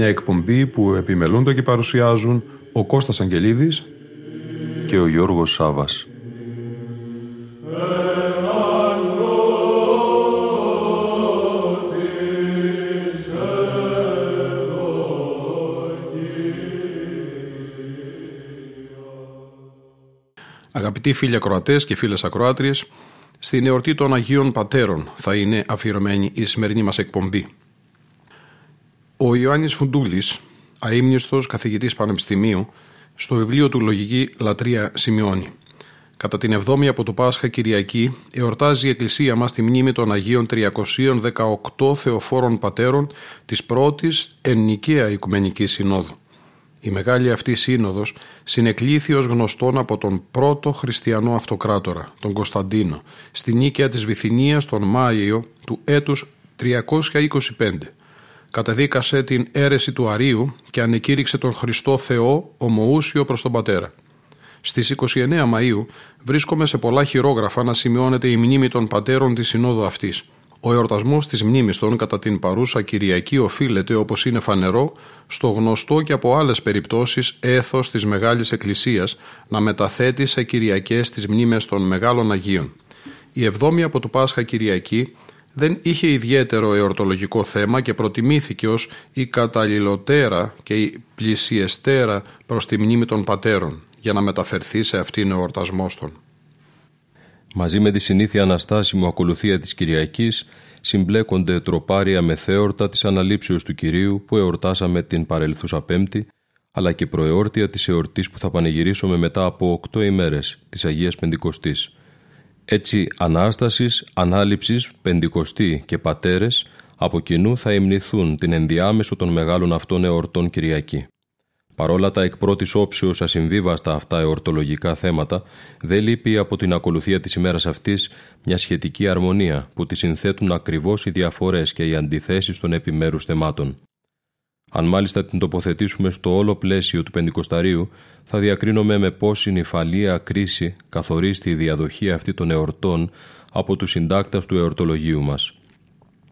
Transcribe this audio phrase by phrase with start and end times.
[0.00, 3.84] Μια εκπομπή που επιμελούνται και παρουσιάζουν ο Κώστας Αγγελίδης
[4.86, 6.06] και ο Γιώργος Σάβας.
[20.72, 22.84] Αγαπητοί φίλοι ακροατές και φίλες ακροάτριες,
[23.38, 27.57] στην εορτή των Αγίων Πατέρων θα είναι αφιερωμένη η σημερινή μας εκπομπή.
[29.38, 30.38] Ο Ιωάννης Φουντούλης,
[30.78, 32.68] αείμνηστος καθηγητής πανεπιστημίου,
[33.14, 35.48] στο βιβλίο του Λογική Λατρεία σημειώνει
[36.16, 40.46] Κατά την 7η από το Πάσχα Κυριακή εορτάζει η Εκκλησία μας τη μνήμη των Αγίων
[40.50, 43.06] 318 Θεοφόρων Πατέρων
[43.44, 46.16] της πρώτης εννικαία Οικουμενικής Συνόδου.
[46.80, 53.54] Η μεγάλη αυτή σύνοδος συνεκλήθη ως γνωστόν από τον πρώτο χριστιανό αυτοκράτορα, τον Κωνσταντίνο, στη
[53.54, 57.92] νίκαια της Βυθινίας τον Μάιο του έτους 325
[58.50, 63.92] κατεδίκασε την αίρεση του Αρίου και ανεκήρυξε τον Χριστό Θεό ομοούσιο προς τον Πατέρα.
[64.60, 65.86] Στις 29 Μαΐου
[66.24, 70.22] βρίσκομαι σε πολλά χειρόγραφα να σημειώνεται η μνήμη των πατέρων της συνόδου αυτής.
[70.60, 74.92] Ο εορτασμός της μνήμης των κατά την παρούσα Κυριακή οφείλεται όπως είναι φανερό
[75.26, 79.16] στο γνωστό και από άλλες περιπτώσεις έθος της Μεγάλης Εκκλησίας
[79.48, 82.72] να μεταθέτει σε Κυριακές τις μνήμες των Μεγάλων Αγίων.
[83.32, 85.14] Η εβδόμη από το Πάσχα Κυριακή
[85.58, 92.78] δεν είχε ιδιαίτερο εορτολογικό θέμα και προτιμήθηκε ως η καταλληλωτέρα και η πλησιεστέρα προς τη
[92.78, 96.12] μνήμη των πατέρων για να μεταφερθεί σε αυτήν ο εορτασμός των.
[97.54, 100.46] Μαζί με τη συνήθεια αναστάσιμο ακολουθία της Κυριακής
[100.80, 106.26] συμπλέκονται τροπάρια μεθέορτα της αναλήψεως του Κυρίου που εορτάσαμε την παρελθούσα Πέμπτη
[106.70, 111.92] αλλά και προεόρτια της εορτής που θα πανηγυρίσουμε μετά από οκτώ ημέρες της Αγίας Πεντηκοστής.
[112.70, 120.04] Έτσι, Ανάστασης, Ανάληψης, Πεντηκοστή και Πατέρες από κοινού θα υμνηθούν την ενδιάμεσο των μεγάλων αυτών
[120.04, 121.06] εορτών Κυριακή.
[121.74, 125.42] Παρόλα τα εκ πρώτης όψεως ασυμβίβαστα αυτά εορτολογικά θέματα,
[125.80, 128.10] δεν λείπει από την ακολουθία της ημέρας αυτής
[128.44, 133.76] μια σχετική αρμονία που τη συνθέτουν ακριβώς οι διαφορές και οι αντιθέσεις των επιμέρους θεμάτων.
[134.70, 137.90] Αν μάλιστα την τοποθετήσουμε στο όλο πλαίσιο του Πεντηκοσταρίου,
[138.24, 143.10] θα διακρίνουμε με πόση νυφαλία κρίση καθορίστη η διαδοχή αυτή των εορτών
[143.52, 145.52] από τους συντάκτα του εορτολογίου μας.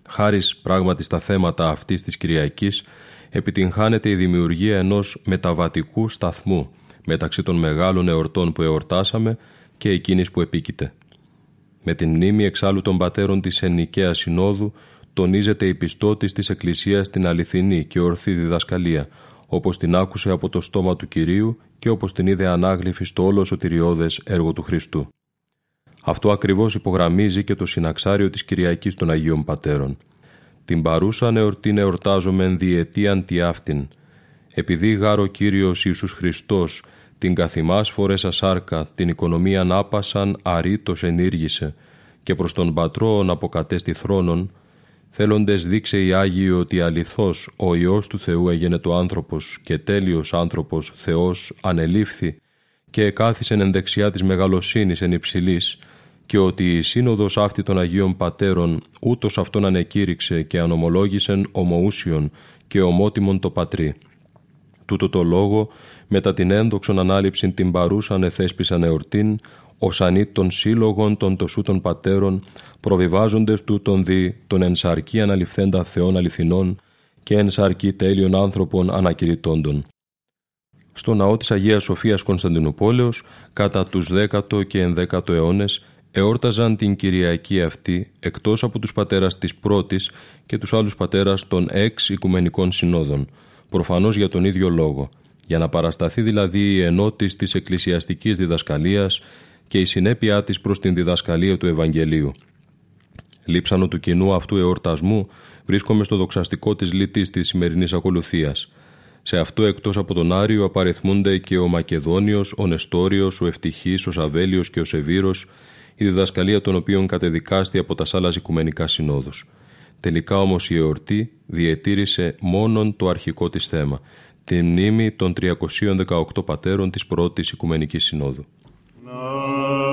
[0.09, 2.83] Χάρη πράγματι στα θέματα αυτής της Κυριακής,
[3.31, 6.71] επιτυγχάνεται η δημιουργία ενός μεταβατικού σταθμού
[7.07, 9.39] μεταξύ των μεγάλων εορτών που εορτάσαμε
[9.79, 10.93] και εκείνης που επίκειται.
[11.83, 14.73] Με την μνήμη εξάλλου των πατέρων της Εννικαία Συνόδου,
[15.17, 19.09] τονίζεται η πιστότης της Εκκλησίας στην αληθινή και ορθή διδασκαλία,
[19.47, 23.45] όπως την άκουσε από το στόμα του Κυρίου και όπως την είδε ανάγλυφη στο όλο
[23.45, 25.09] σωτηριώδες έργο του Χριστού.
[26.05, 29.97] Αυτό ακριβώς υπογραμμίζει και το συναξάριο της Κυριακής των Αγίων Πατέρων.
[30.65, 33.89] Την παρούσα εορτήν εορτάζομεν διετίαν τι αυτήν.
[34.55, 36.83] Επειδή γάρο Κύριος Ιησούς Χριστός
[37.19, 41.75] την καθημάς φορέσα σάρκα, την οικονομία άπασαν αρήτως ενήργησε
[42.23, 44.51] και προς τον Πατρόν αποκατέστη θρόνων,
[45.19, 50.35] Θέλοντες δείξε η Άγιο ότι αληθώς ο Υιός του Θεού έγινε το άνθρωπος και τέλειος
[50.35, 52.39] άνθρωπος Θεός ανελήφθη
[52.91, 55.79] και εκάθισεν εν δεξιά της μεγαλοσύνης εν υψηλής
[56.27, 62.31] και ότι η σύνοδος αυτή των Αγίων Πατέρων ούτως αυτόν ανεκήρυξε και ανομολόγησεν ομοούσιον
[62.67, 63.95] και ομότιμον το πατρί.
[64.85, 65.69] Τούτο το λόγο,
[66.09, 69.39] μετά την ένδοξον ανάληψη την παρούσαν εθέσπισαν εορτήν,
[69.79, 72.45] ως ανή των σύλλογων των τοσού των πατέρων,
[72.81, 76.81] προβιβάζοντες του τον δι, τον ενσαρκή αναληφθέντα θεών αληθινών
[77.23, 79.87] και ενσαρκή τέλειων άνθρωπων ανακηρυτώντων.
[80.93, 83.23] Στο ναό της Αγίας Σοφίας Κωνσταντινούπολεως,
[83.53, 89.55] κατά τους 10ο και 11ο αιώνες, εόρταζαν την Κυριακή αυτή εκτός από τους πατέρας της
[89.55, 90.11] πρώτης
[90.47, 93.29] και τους άλλους πατέρας των εξ οικουμενικών συνόδων,
[93.69, 95.09] προφανώς για τον ίδιο λόγο,
[95.47, 99.21] για να παρασταθεί δηλαδή η ενότης της εκκλησιαστικής διδασκαλίας
[99.69, 102.33] και η συνέπειά της προς την διδασκαλία του Ευαγγελίου.
[103.45, 105.29] Λείψανο του κοινού αυτού εορτασμού
[105.67, 108.73] βρίσκομαι στο δοξαστικό της λύτης της σημερινής ακολουθίας.
[109.23, 114.11] Σε αυτό εκτός από τον Άριο απαριθμούνται και ο Μακεδόνιος, ο Νεστόριος, ο Ευτυχής, ο
[114.11, 115.47] Σαβέλιος και ο Σεβίρος,
[115.95, 119.45] η διδασκαλία των οποίων κατεδικάστη από τα σάλας οικουμενικά συνόδους.
[120.01, 124.01] Τελικά όμως η εορτή διετήρησε μόνον το αρχικό της θέμα,
[124.45, 128.47] τη μνήμη των 318 πατέρων της πρώτης Οικουμενικής Συνόδου.
[129.19, 129.86] Oh.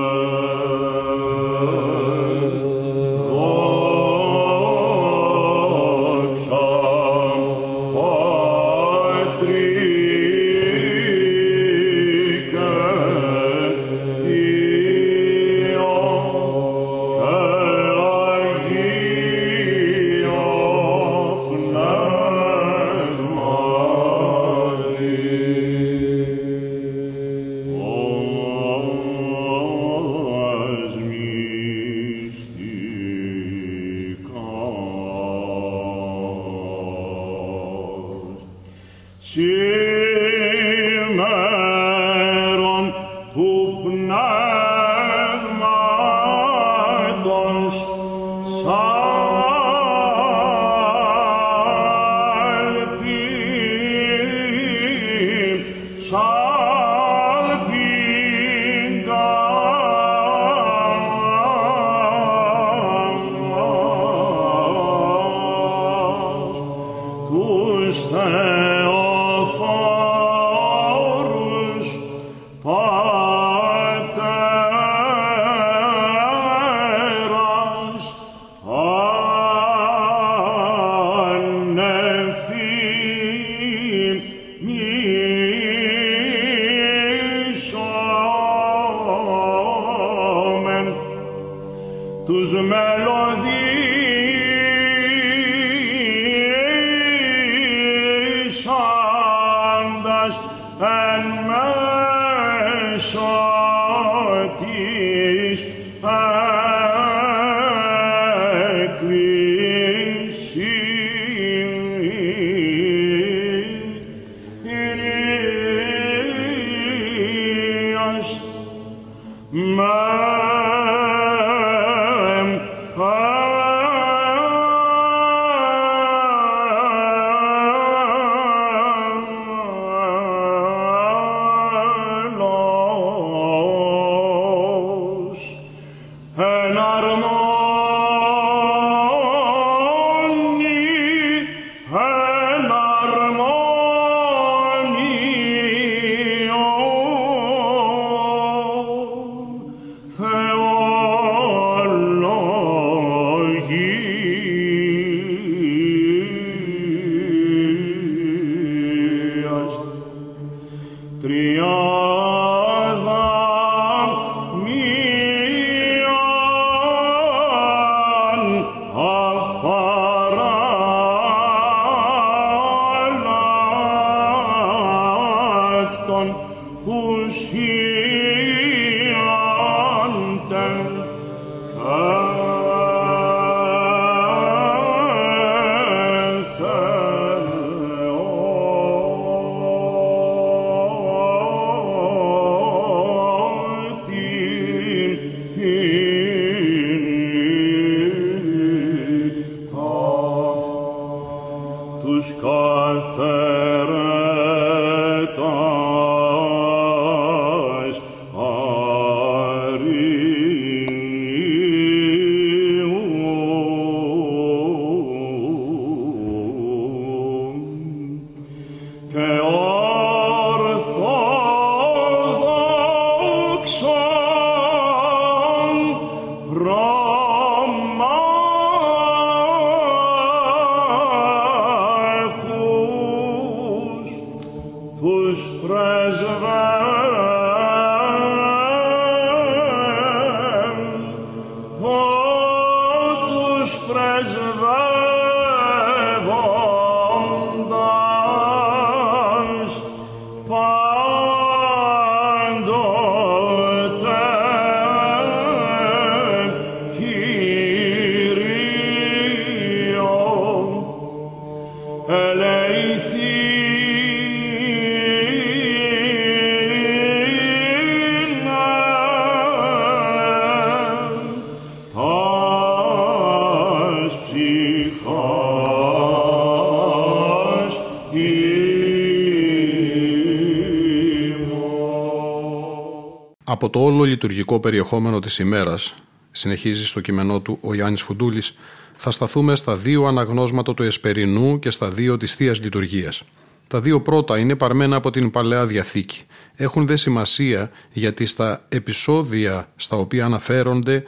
[283.54, 285.94] Από το όλο λειτουργικό περιεχόμενο της ημέρας
[286.30, 288.56] συνεχίζει στο κείμενό του ο Ιωάννης Φουντούλης,
[288.96, 293.22] θα σταθούμε στα δύο αναγνώσματα του Εσπερινού και στα δύο της Θείας Λειτουργίας.
[293.66, 296.22] Τα δύο πρώτα είναι παρμένα από την Παλαιά Διαθήκη.
[296.54, 301.04] Έχουν δε σημασία γιατί στα επεισόδια στα οποία αναφέρονται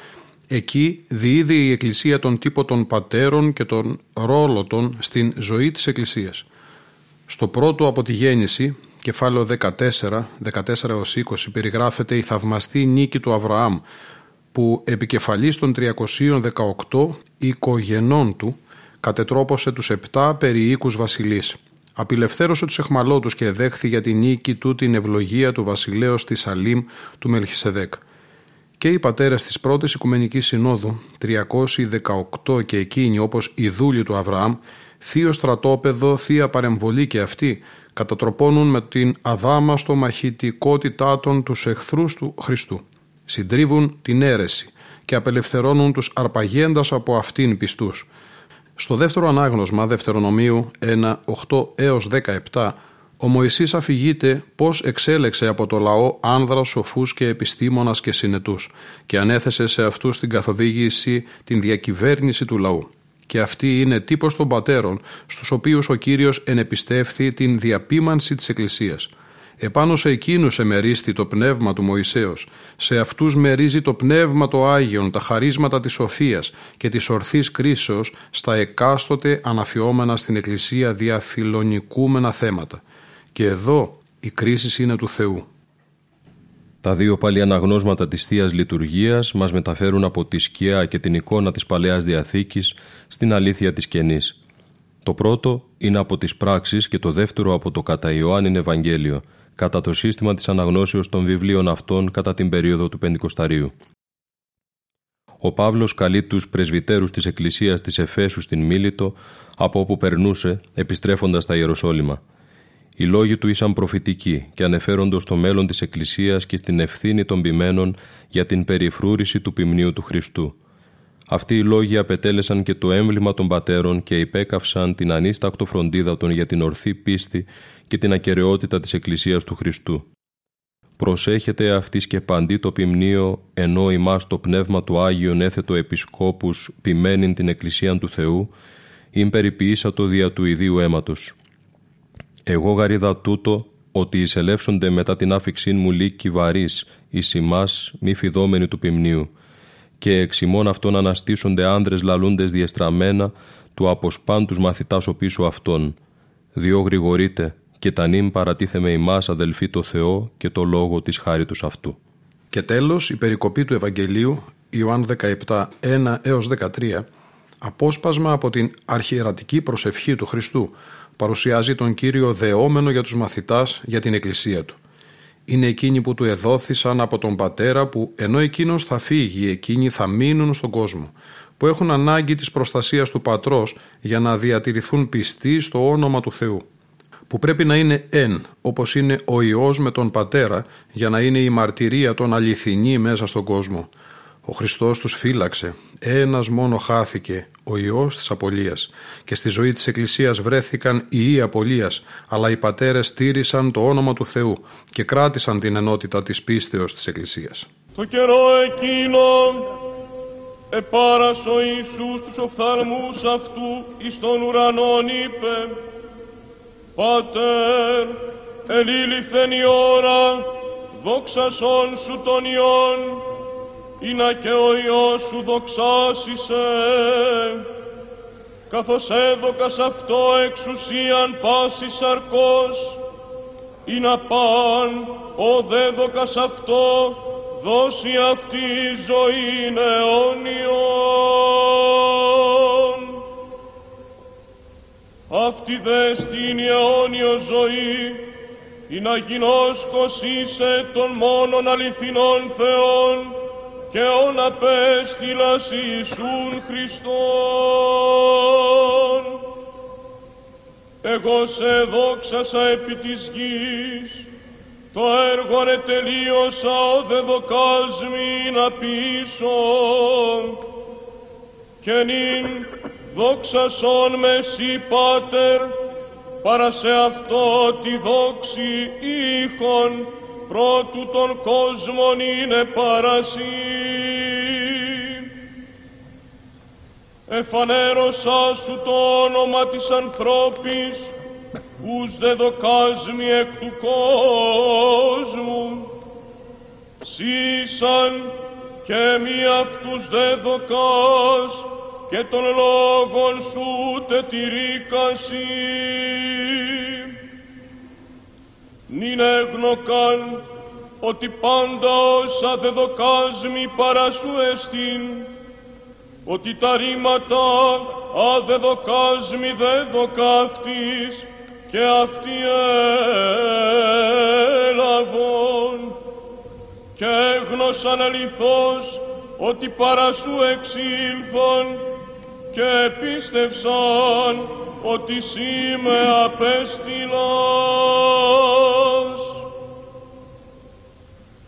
[0.47, 5.87] εκεί διείδει η Εκκλησία τον τύπο των πατέρων και τον ρόλο των στην ζωή της
[5.87, 6.45] Εκκλησίας.
[7.26, 8.76] Στο πρώτο από τη γέννηση,
[9.07, 13.79] κεφάλαιο 14, 14 20, περιγράφεται η θαυμαστή νίκη του Αβραάμ
[14.53, 17.09] που επικεφαλής των 318
[17.39, 18.57] οικογενών του
[19.01, 21.57] κατετρόπωσε τους επτά περιοίκους βασιλείς.
[21.95, 26.85] Απιλευθέρωσε τους εχμαλώτους και δέχθη για την νίκη του την ευλογία του βασιλέως της Σαλήμ
[27.19, 27.93] του Μελχισεδέκ.
[28.79, 34.55] Και οι πατέρες της πρώτης Οικουμενικής Συνόδου, 318 και εκείνοι όπως οι δούλοι του Αβραάμ,
[34.99, 37.63] θείο στρατόπεδο, θεία παρεμβολή και αυτοί,
[37.97, 42.81] κατατροπώνουν με την αδάμαστο μαχητικότητά των τους εχθρούς του Χριστού
[43.25, 44.69] συντρίβουν την αίρεση
[45.05, 48.09] και απελευθερώνουν τους αρπαγέντας από αυτήν πιστούς.
[48.75, 51.17] Στο δεύτερο ανάγνωσμα Δευτερονομίου 1,
[51.49, 52.09] 8 έως
[52.53, 52.73] 17
[53.17, 58.71] ο Μωυσής αφηγείται πώς εξέλεξε από το λαό άνδρας σοφούς και επιστήμονας και συνετούς
[59.07, 62.91] και ανέθεσε σε αυτούς την καθοδήγηση, την διακυβέρνηση του λαού.
[63.26, 69.09] Και αυτή είναι τύπος των πατέρων στους οποίους ο Κύριος ενεπιστεύθη την διαπίμανση της Εκκλησίας–
[69.59, 72.49] Επάνω σε εκείνους εμερίστη το πνεύμα του Μωυσέως.
[72.76, 78.12] Σε αυτούς μερίζει το πνεύμα το Άγιον, τα χαρίσματα της σοφίας και της ορθής κρίσεως
[78.30, 82.83] στα εκάστοτε αναφιόμενα στην Εκκλησία διαφιλονικούμενα θέματα.
[83.33, 85.47] Και εδώ η κρίση είναι του Θεού.
[86.87, 91.52] Τα δύο πάλι αναγνώσματα της θείας Λειτουργίας μας μεταφέρουν από τη σκιά και την εικόνα
[91.52, 92.75] της Παλαιάς Διαθήκης
[93.09, 94.45] στην αλήθεια της Καινής.
[95.02, 99.23] Το πρώτο είναι από τις πράξεις και το δεύτερο από το κατά Ιωάννην Ευαγγέλιο–
[99.55, 103.73] κατά το σύστημα της αναγνώσεως των βιβλίων αυτών κατά την περίοδο του Πεντηκοσταρίου.
[105.38, 109.14] Ο Παύλος καλεί τους πρεσβυτέρους της Εκκλησίας της Εφέσου στην Μίλητο,
[109.57, 112.23] από όπου περνούσε, επιστρέφοντας στα Ιεροσόλυμα.
[112.99, 117.43] Οι λόγοι του ήσαν προφητικοί και ανεφέροντος στο μέλλον της Εκκλησίας και στην ευθύνη των
[117.43, 117.97] ποιμένων
[118.29, 120.55] για την περιφρούρηση του ποιμνίου του Χριστού.
[121.29, 126.31] Αυτοί οι λόγοι απετέλεσαν και το έμβλημα των πατέρων και υπέκαυσαν την ανίστακτο φροντίδα των
[126.31, 127.45] για την ορθή πίστη
[127.87, 130.05] και την ακαιρεότητα της Εκκλησίας του Χριστού.
[130.97, 137.35] Προσέχετε αυτής και παντί το ποιμνίο, ενώ ημάς το Πνεύμα του Άγιον έθετο επισκόπους ποιμένην
[137.35, 138.50] την Εκκλησία του Θεού,
[139.11, 141.35] ειν περιποιήσατο δια του ιδίου αίματος.
[142.49, 148.69] Εγώ γαρίδα τούτο, ότι εισελεύσονται μετά την άφηξήν μου λύκη βαρύς, εις ημάς μη φιδόμενοι
[148.69, 149.31] του ποιμνίου,
[149.99, 153.33] και εξ ημών αυτών αναστήσονται άνδρες λαλούντες διεστραμμένα,
[153.75, 155.95] του αποσπάν μαθητάς ο πίσω αυτών.
[156.53, 161.65] Διό γρηγορείτε, και τα νυν παρατίθεμε ημάς αδελφοί το Θεό και το λόγο της χάριτος
[161.65, 161.99] αυτού.
[162.49, 165.07] Και τέλος η περικοπή του Ευαγγελίου Ιωάννου
[165.47, 167.05] 17, 1 έως 13
[167.59, 170.71] απόσπασμα από την αρχιερατική προσευχή του Χριστού
[171.16, 174.76] παρουσιάζει τον Κύριο δεόμενο για τους μαθητάς για την Εκκλησία Του.
[175.44, 180.06] Είναι εκείνοι που του εδόθησαν από τον Πατέρα που ενώ εκείνος θα φύγει εκείνοι θα
[180.06, 181.12] μείνουν στον κόσμο
[181.56, 186.66] που έχουν ανάγκη της προστασίας του Πατρός για να διατηρηθούν πιστοί στο όνομα του Θεού
[187.26, 191.38] που πρέπει να είναι εν, όπως είναι ο Υιός με τον Πατέρα, για να είναι
[191.38, 193.88] η μαρτυρία των αληθινή μέσα στον κόσμο.
[194.49, 195.75] Ο Χριστός τους φύλαξε.
[195.99, 198.91] Ένας μόνο χάθηκε, ο Υιός της Απολίας.
[199.25, 204.26] Και στη ζωή της Εκκλησίας βρέθηκαν οι Απολίας, αλλά οι πατέρες στήρισαν το όνομα του
[204.26, 207.67] Θεού και κράτησαν την ενότητα της πίστεως της Εκκλησίας.
[207.97, 209.25] Το καιρό εκείνο
[210.71, 215.55] επάρας ο Ιησούς τους οφθαλμούς αυτού εις τον ουρανόν είπε
[216.95, 218.07] Πάτερ,
[218.67, 220.21] ελήλυθεν η ώρα,
[221.05, 222.99] δόξασον σου τον Υιόν,
[224.00, 226.67] να και ο Υιός σου δοξάσισε,
[228.71, 232.99] καθώς έδωκας αυτό εξουσίαν πάσης σαρκός,
[233.85, 237.17] ή να παν ο δέδοκας αυτό
[237.62, 238.67] δώσει αυτή
[239.07, 240.87] ζωή αιώνιον.
[245.31, 248.15] Αυτή δες στην αιώνιο ζωή,
[248.88, 250.21] η να γινώσκος
[250.93, 253.46] των μόνον αληθινών Θεών
[253.97, 257.12] και όν απέστειλας Ιησούν Χριστόν.
[261.03, 264.26] Εγώ σε δόξασα επί της γης,
[264.93, 265.00] το
[265.33, 269.59] έργο τελείωσα, ο δε δοκάσμι να πείσω,
[271.81, 272.67] και νυν
[273.15, 275.61] δόξασον με σύ Πάτερ,
[276.43, 278.91] παρά σε αυτό τη δόξη
[279.43, 280.07] ήχων
[280.49, 283.76] πρώτου των κόσμων είναι παρασύ.
[287.29, 290.99] εφανέρωσα σου το όνομα της ανθρώπης,
[291.83, 295.91] ους δε δοκάσμι εκ του κόσμου.
[297.00, 298.33] Σύσαν
[298.87, 301.65] και μη αυτούς δε δοκάς,
[302.11, 305.47] και των λόγων σου τετηρίκασι.
[308.88, 310.43] Νην έγνοκαν
[311.00, 315.00] ότι πάντα όσα δε δοκάσμι παρά σου εστίν,
[316.25, 317.37] ότι τα ρήματα
[318.37, 321.26] αδεδοκάσμι δε δοκάφτης
[321.71, 322.37] και αυτοί
[324.71, 325.95] έλαβον.
[326.95, 329.00] Και έγνωσαν αληθώς
[329.38, 331.66] ότι παρά σου εξήλθον
[332.57, 334.49] και πίστευσαν
[334.83, 337.17] ότι σύ με απέστειλας.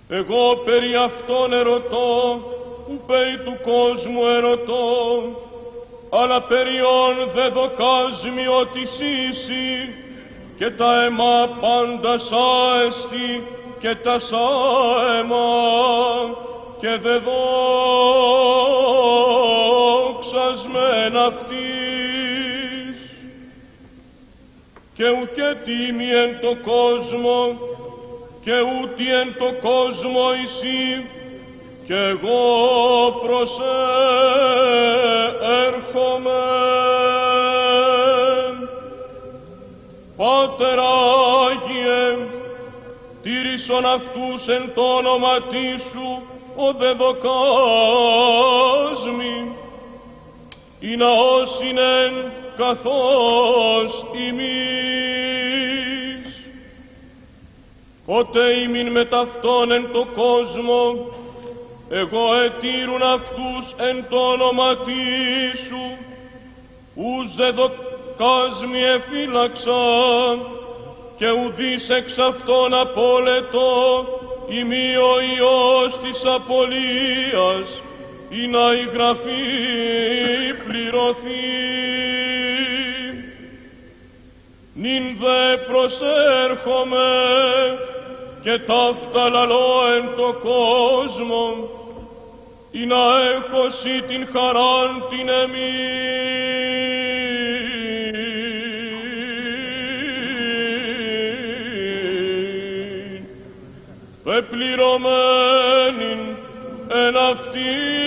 [0.09, 2.41] Εγώ περί αυτών ερωτώ
[2.87, 5.23] που περί του κόσμου ερωτώ,
[6.11, 9.95] αλλά περιόν δε δοκάσμι ότι σύσι
[10.59, 13.43] και τα αίμα πάντα σάεστη
[13.81, 15.47] και τα σάεμα
[16.81, 17.19] και δε
[19.99, 21.69] δόξασμεν αυτής
[24.95, 27.59] και ουκέ τίμη εν το κόσμο
[28.45, 31.07] και ούτι εν το κόσμο εσύ
[31.87, 32.41] και εγώ
[33.23, 33.69] προσέρχομαι.
[40.17, 42.17] Πάτερ Άγιε,
[43.23, 45.35] τήρησον αυτούς εν το όνομα
[45.91, 46.23] Σου,
[46.61, 48.37] ο δε δοκάσμι,
[50.81, 54.49] ή ναός είναι καθώς ημείς.
[58.07, 61.07] Ότε ημίν με ταυτόν εν το κόσμο,
[61.91, 64.77] εγώ ετήρουν αυτούς εν το όνομα
[65.67, 65.97] Σου,
[66.95, 69.73] ους δε δοκάσμι εφύλαξα,
[71.17, 74.05] και ουδείς εξ αυτών απόλετο,
[74.49, 77.83] ημί ο Υιός της απολίας,
[78.31, 79.45] ή να η γραφή
[80.67, 81.57] πληρωθεί.
[84.75, 87.09] Νην δε προσέρχομαι
[88.43, 91.69] και ταύτα λαλώ εν το κόσμο,
[92.71, 93.03] ή να
[93.35, 96.58] έχω σύ την χαράν την εμείς.
[104.37, 106.21] Επληρωμένην
[106.89, 107.99] εν αυτήν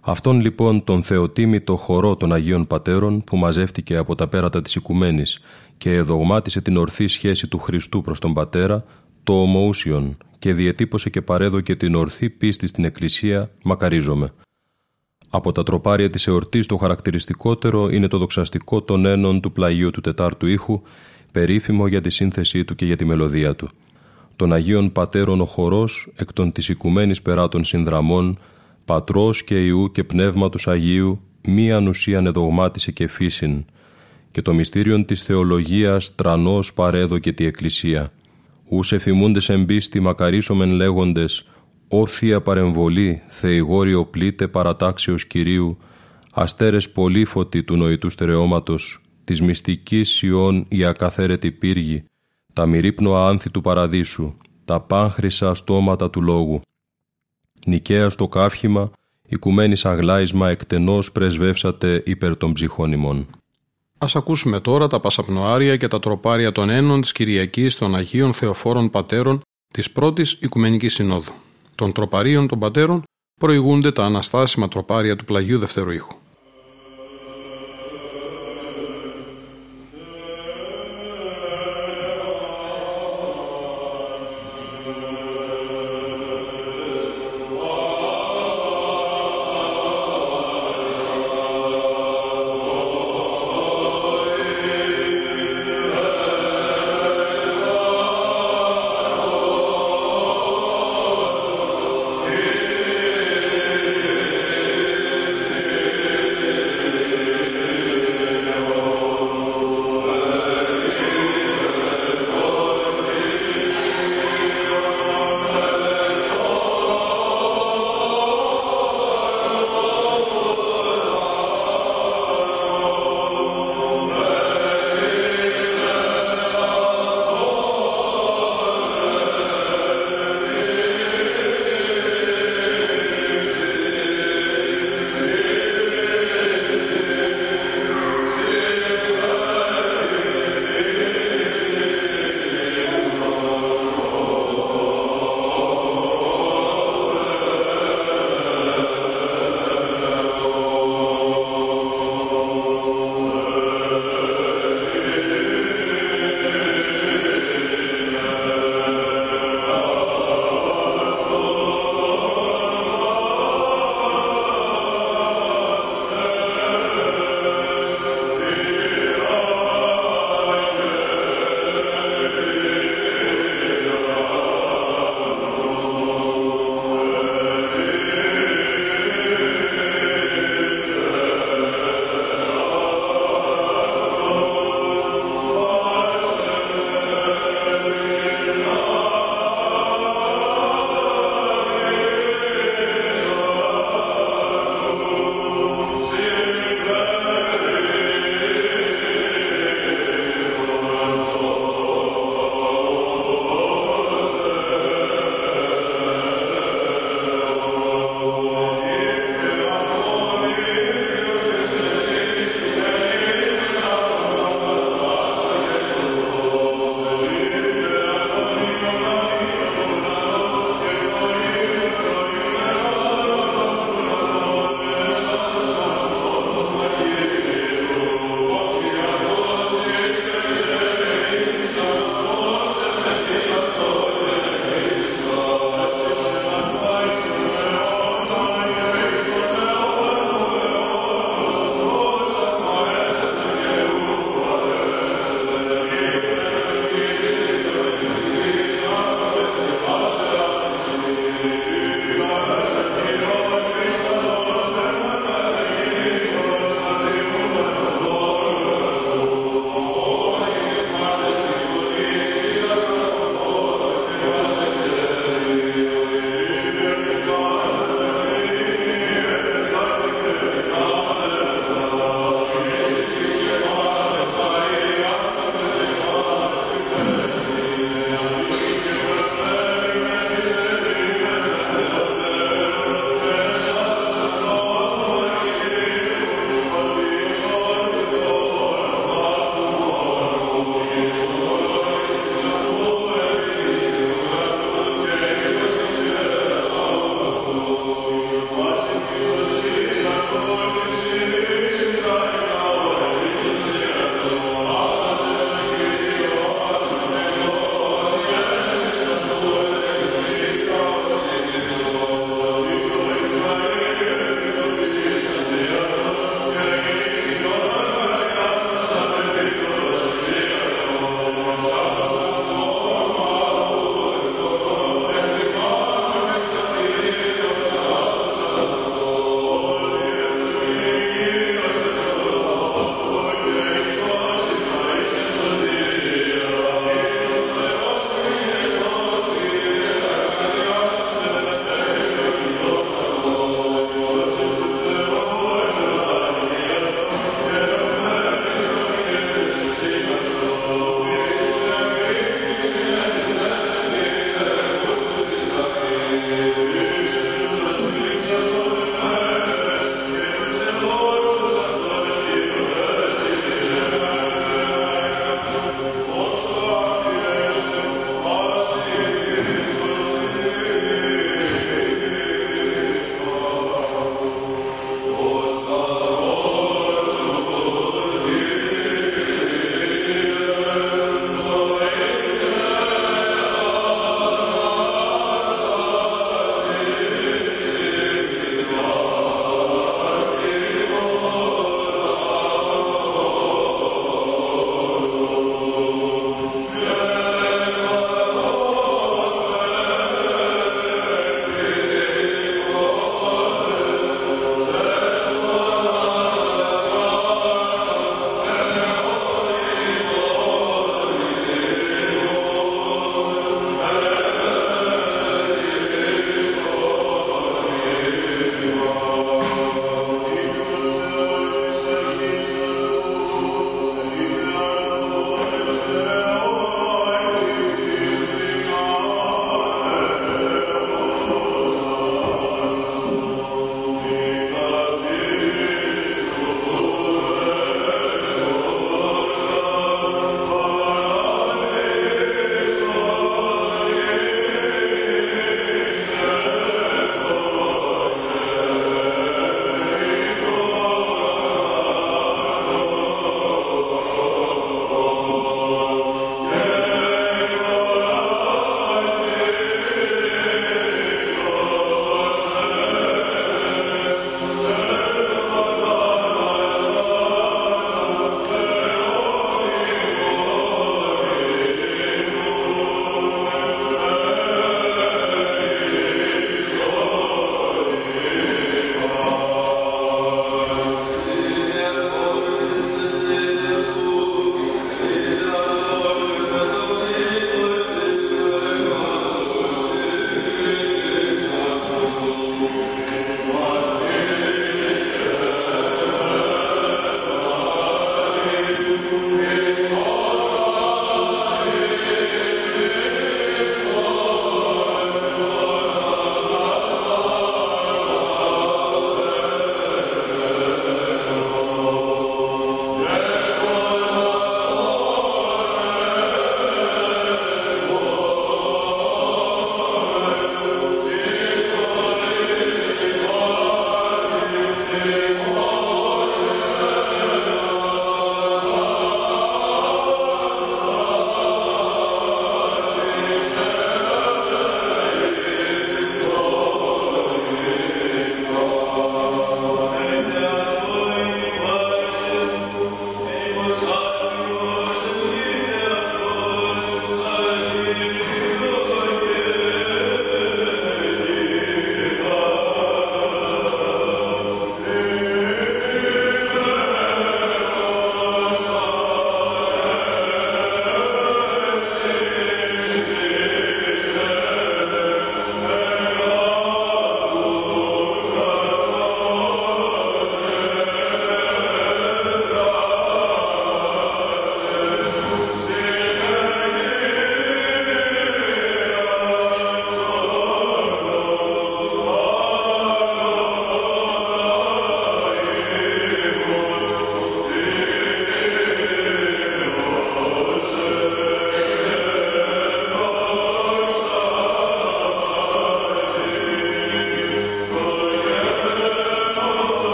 [0.00, 5.38] Αυτόν λοιπόν τον θεοτίμητο χορό των Αγίων Πατέρων που μαζεύτηκε από τα πέρατα της οικουμένης
[5.78, 8.84] και εδογμάτισε την ορθή σχέση του Χριστού προς τον Πατέρα,
[9.22, 14.32] το ομοούσιον και διετύπωσε και παρέδοκε την ορθή πίστη στην Εκκλησία, μακαρίζομαι.
[15.32, 20.00] Από τα τροπάρια της εορτής το χαρακτηριστικότερο είναι το δοξαστικό των ένων του πλαγίου του
[20.00, 20.82] τετάρτου ήχου,
[21.32, 23.68] περίφημο για τη σύνθεσή του και για τη μελωδία του.
[24.36, 28.38] Των Αγίων Πατέρων ο χορός εκ των της οικουμένης περάτων συνδραμών
[28.84, 33.64] Πατρός και Ιού και Πνεύματος Αγίου, μία ανουσίαν εδογμάτισε και φύσιν,
[34.30, 38.12] και το μυστήριον της θεολογίας τρανός παρέδοκε τη Εκκλησία.
[38.68, 41.46] Ούς εφημούντες εμπίστη μακαρίσομεν λέγοντες,
[41.92, 45.78] «Όθια παρεμβολή, θεηγόριο πλήτε παρατάξεως Κυρίου,
[46.32, 52.04] αστέρες πολύφωτοι του νοητού στερεώματος, της μυστικής Σιών η ακαθαίρετη πύργη,
[52.52, 56.60] τα μυρίπνοα άνθη του παραδείσου, τα πάνχρυσα στόματα του λόγου,
[57.66, 58.90] Νικαία στο κάφημα,
[59.26, 63.26] οικουμένης αγλάισμα εκτενώς πρεσβεύσατε υπέρ των ψυχών ημών.
[63.98, 68.90] Ας ακούσουμε τώρα τα πασαπνοάρια και τα τροπάρια των ένων της Κυριακής των Αγίων Θεοφόρων
[68.90, 71.32] Πατέρων της πρώτης Οικουμενικής Συνόδου.
[71.80, 73.02] Των τροπαρίων των Πατέρων
[73.40, 75.92] προηγούνται τα αναστάσιμα τροπάρια του Πλαγίου Δευτερού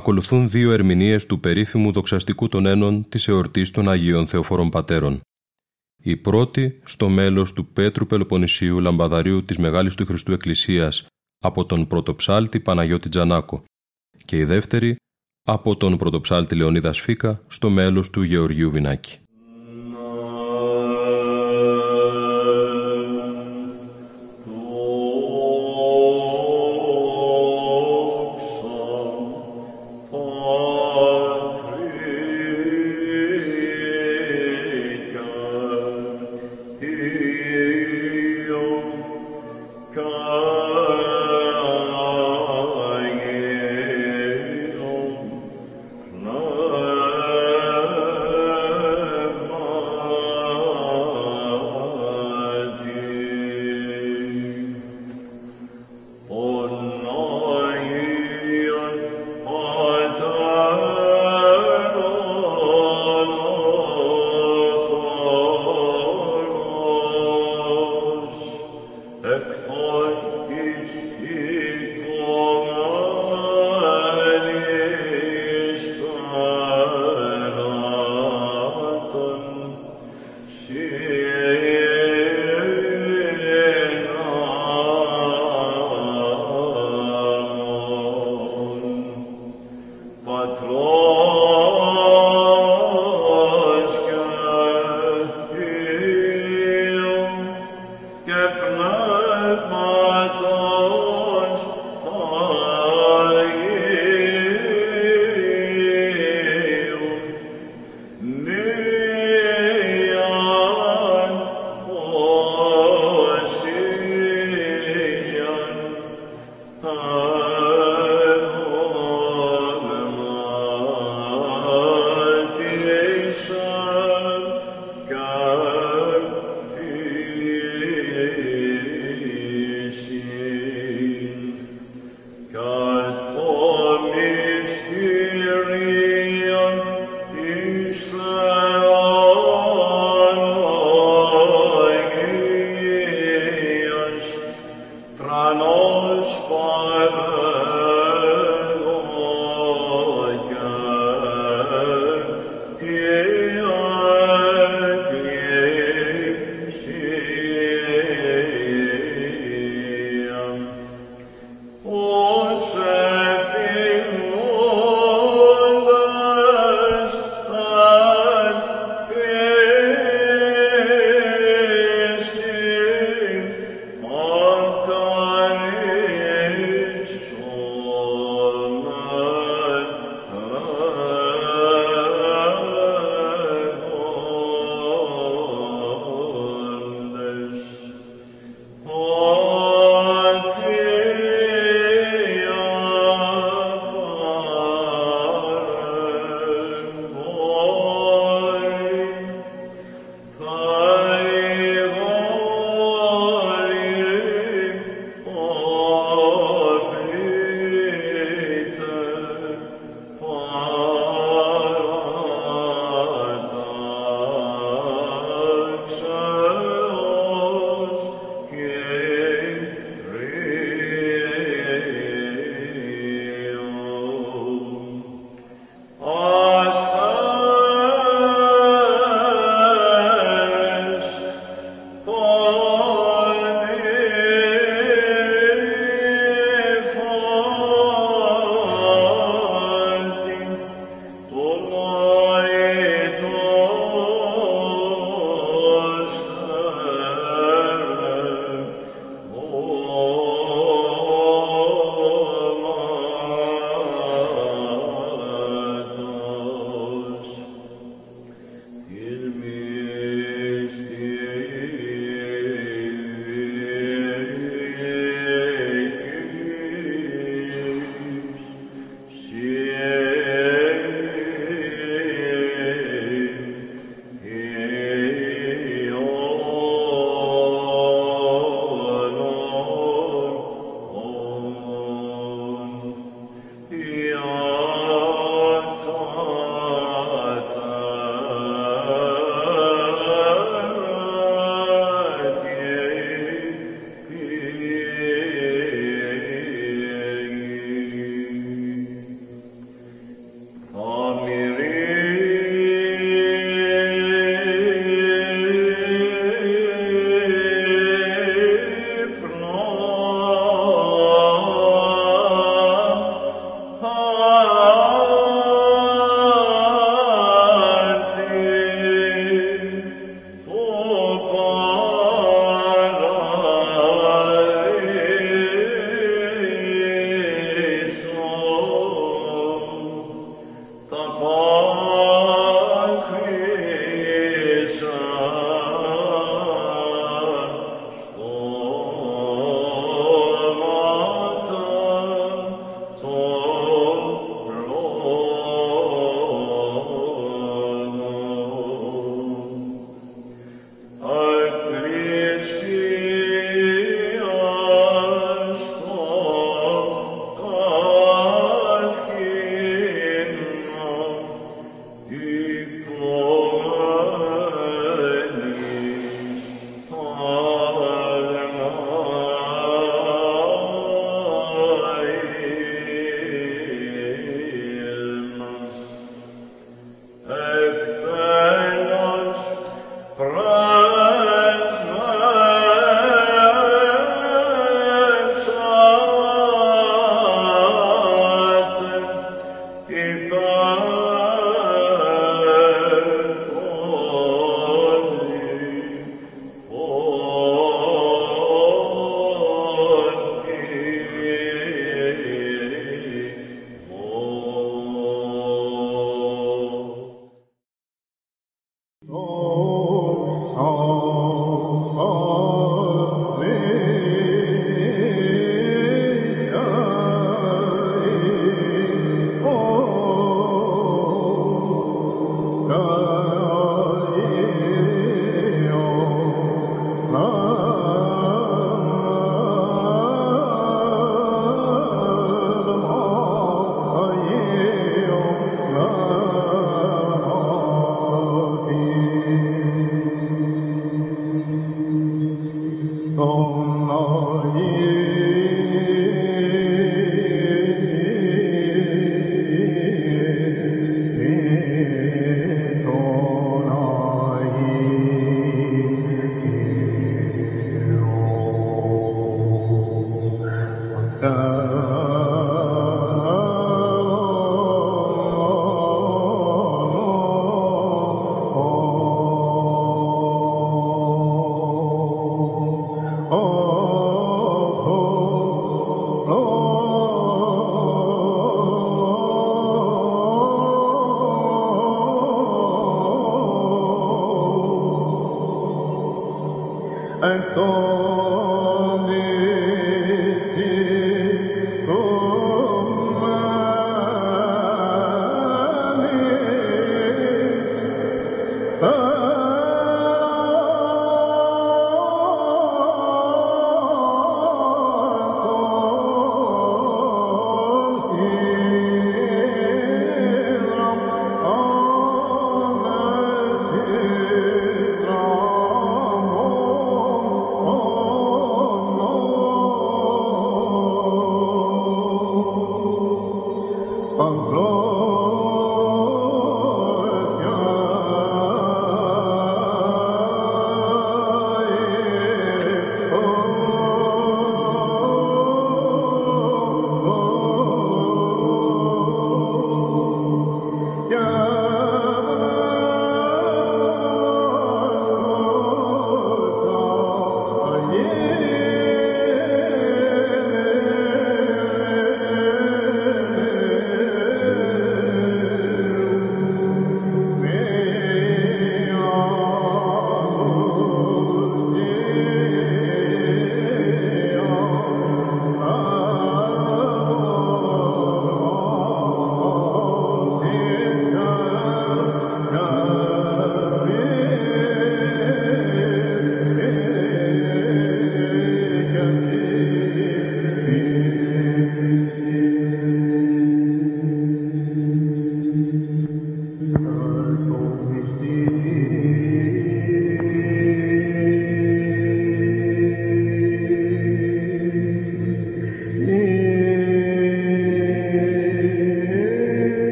[0.00, 5.20] ακολουθούν δύο ερμηνείες του περίφημου δοξαστικού των ένων της εορτής των Αγίων Θεοφορών Πατέρων.
[6.02, 11.06] Η πρώτη στο μέλος του Πέτρου Πελοποννησίου Λαμπαδαρίου της Μεγάλης του Χριστού Εκκλησίας
[11.38, 13.64] από τον πρωτοψάλτη Παναγιώτη Τζανάκο
[14.24, 14.96] και η δεύτερη
[15.46, 19.18] από τον πρωτοψάλτη Λεωνίδα Σφίκα στο μέλος του Γεωργίου Βινάκη.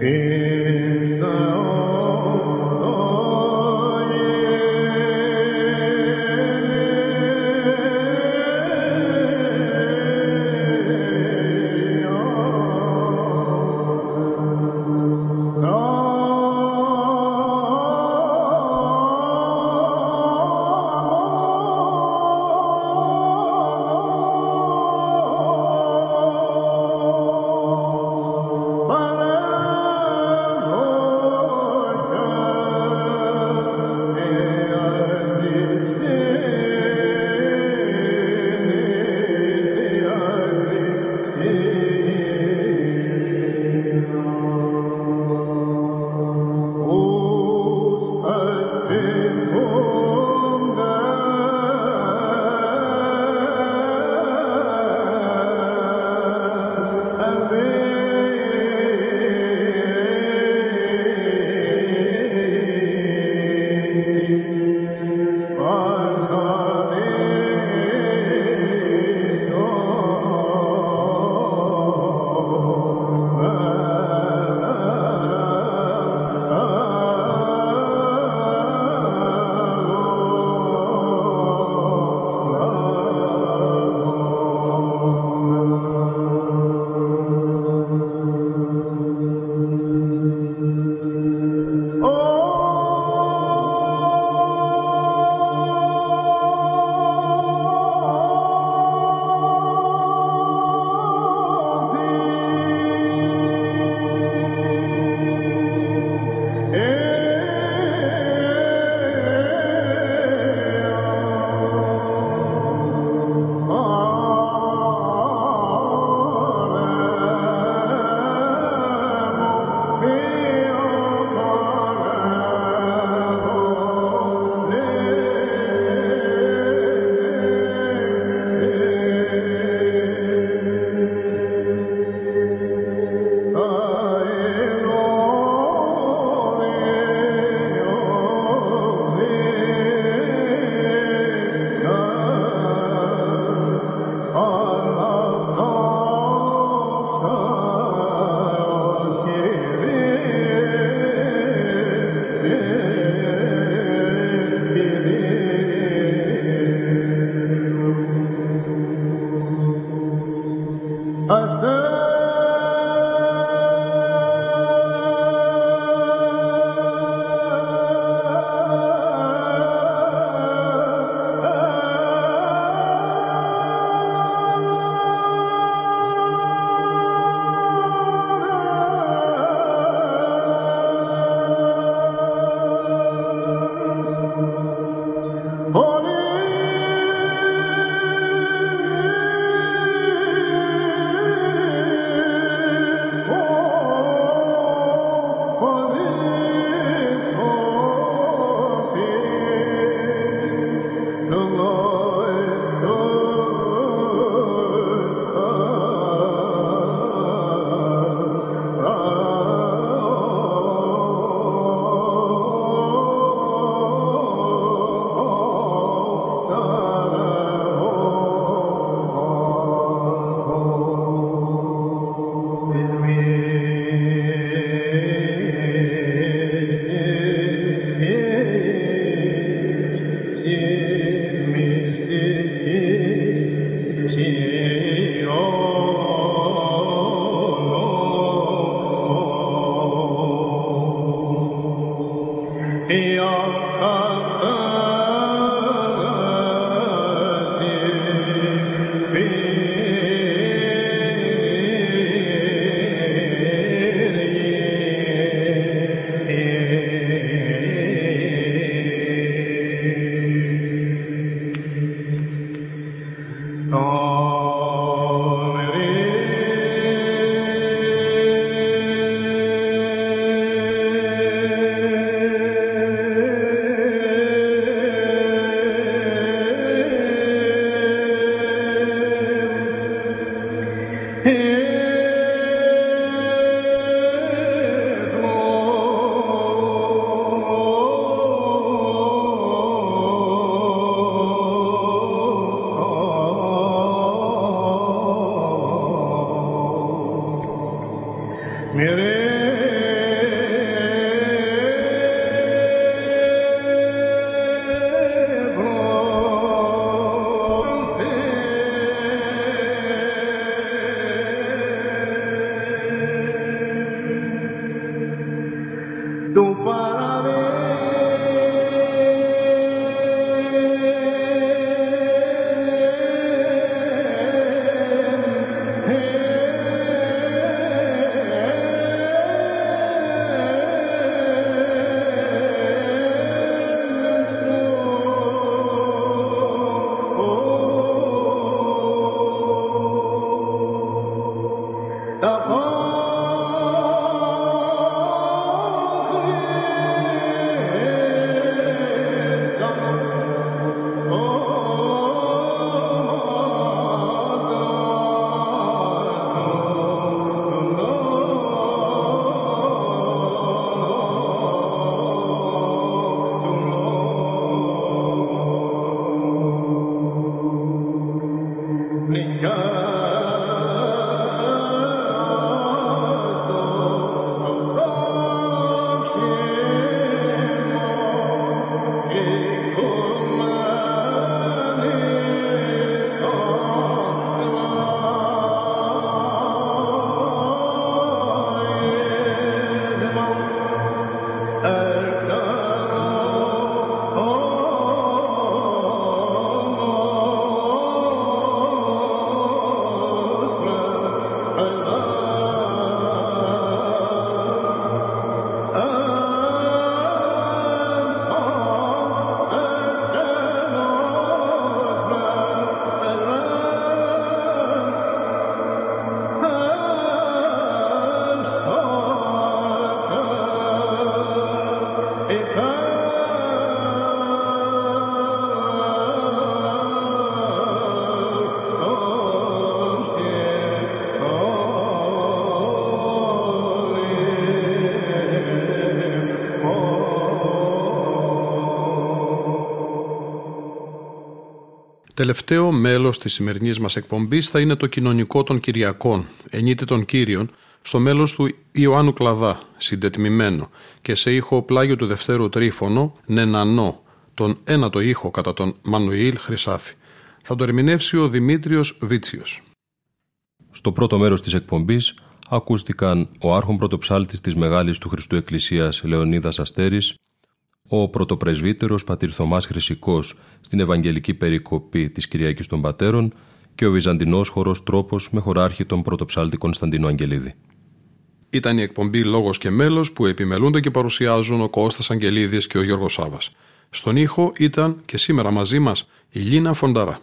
[0.00, 0.37] Eh,
[442.18, 447.50] Τελευταίο μέλος της σημερινής μας εκπομπής θα είναι το κοινωνικό των Κυριακών, ενίτη των Κύριων,
[447.82, 450.70] στο μέλος του Ιωάννου Κλαδά, συντετμημένο
[451.02, 454.02] και σε ήχο πλάγιο του Δευτέρου Τρίφωνο, νενανό,
[454.34, 456.94] τον ένατο ήχο κατά τον Μανουήλ Χρυσάφη.
[457.44, 459.62] Θα το ερμηνεύσει ο Δημήτριος Βίτσιος.
[460.70, 462.14] Στο πρώτο μέρος της εκπομπής
[462.48, 467.14] ακούστηκαν ο άρχον πρωτοψάλτης της Μεγάλης του Χριστού Εκκλησίας Λεωνίδας Αστέρης,
[467.88, 473.34] ο πρωτοπρεσβύτερος πατήρ Θωμάς Χρυσικός στην Ευαγγελική Περικοπή της Κυριακής των Πατέρων
[473.74, 477.54] και ο Βυζαντινός χορός τρόπος με χωράρχη τον πρωτοψάλτη Κωνσταντίνο Αγγελίδη.
[478.50, 482.82] Ήταν η εκπομπή Λόγος και Μέλος που επιμελούνται και παρουσιάζουν ο Κώστας Αγγελίδης και ο
[482.82, 483.50] Γιώργος Σάβας.
[483.90, 487.20] Στον ήχο ήταν και σήμερα μαζί μας η Λίνα Φονταρά.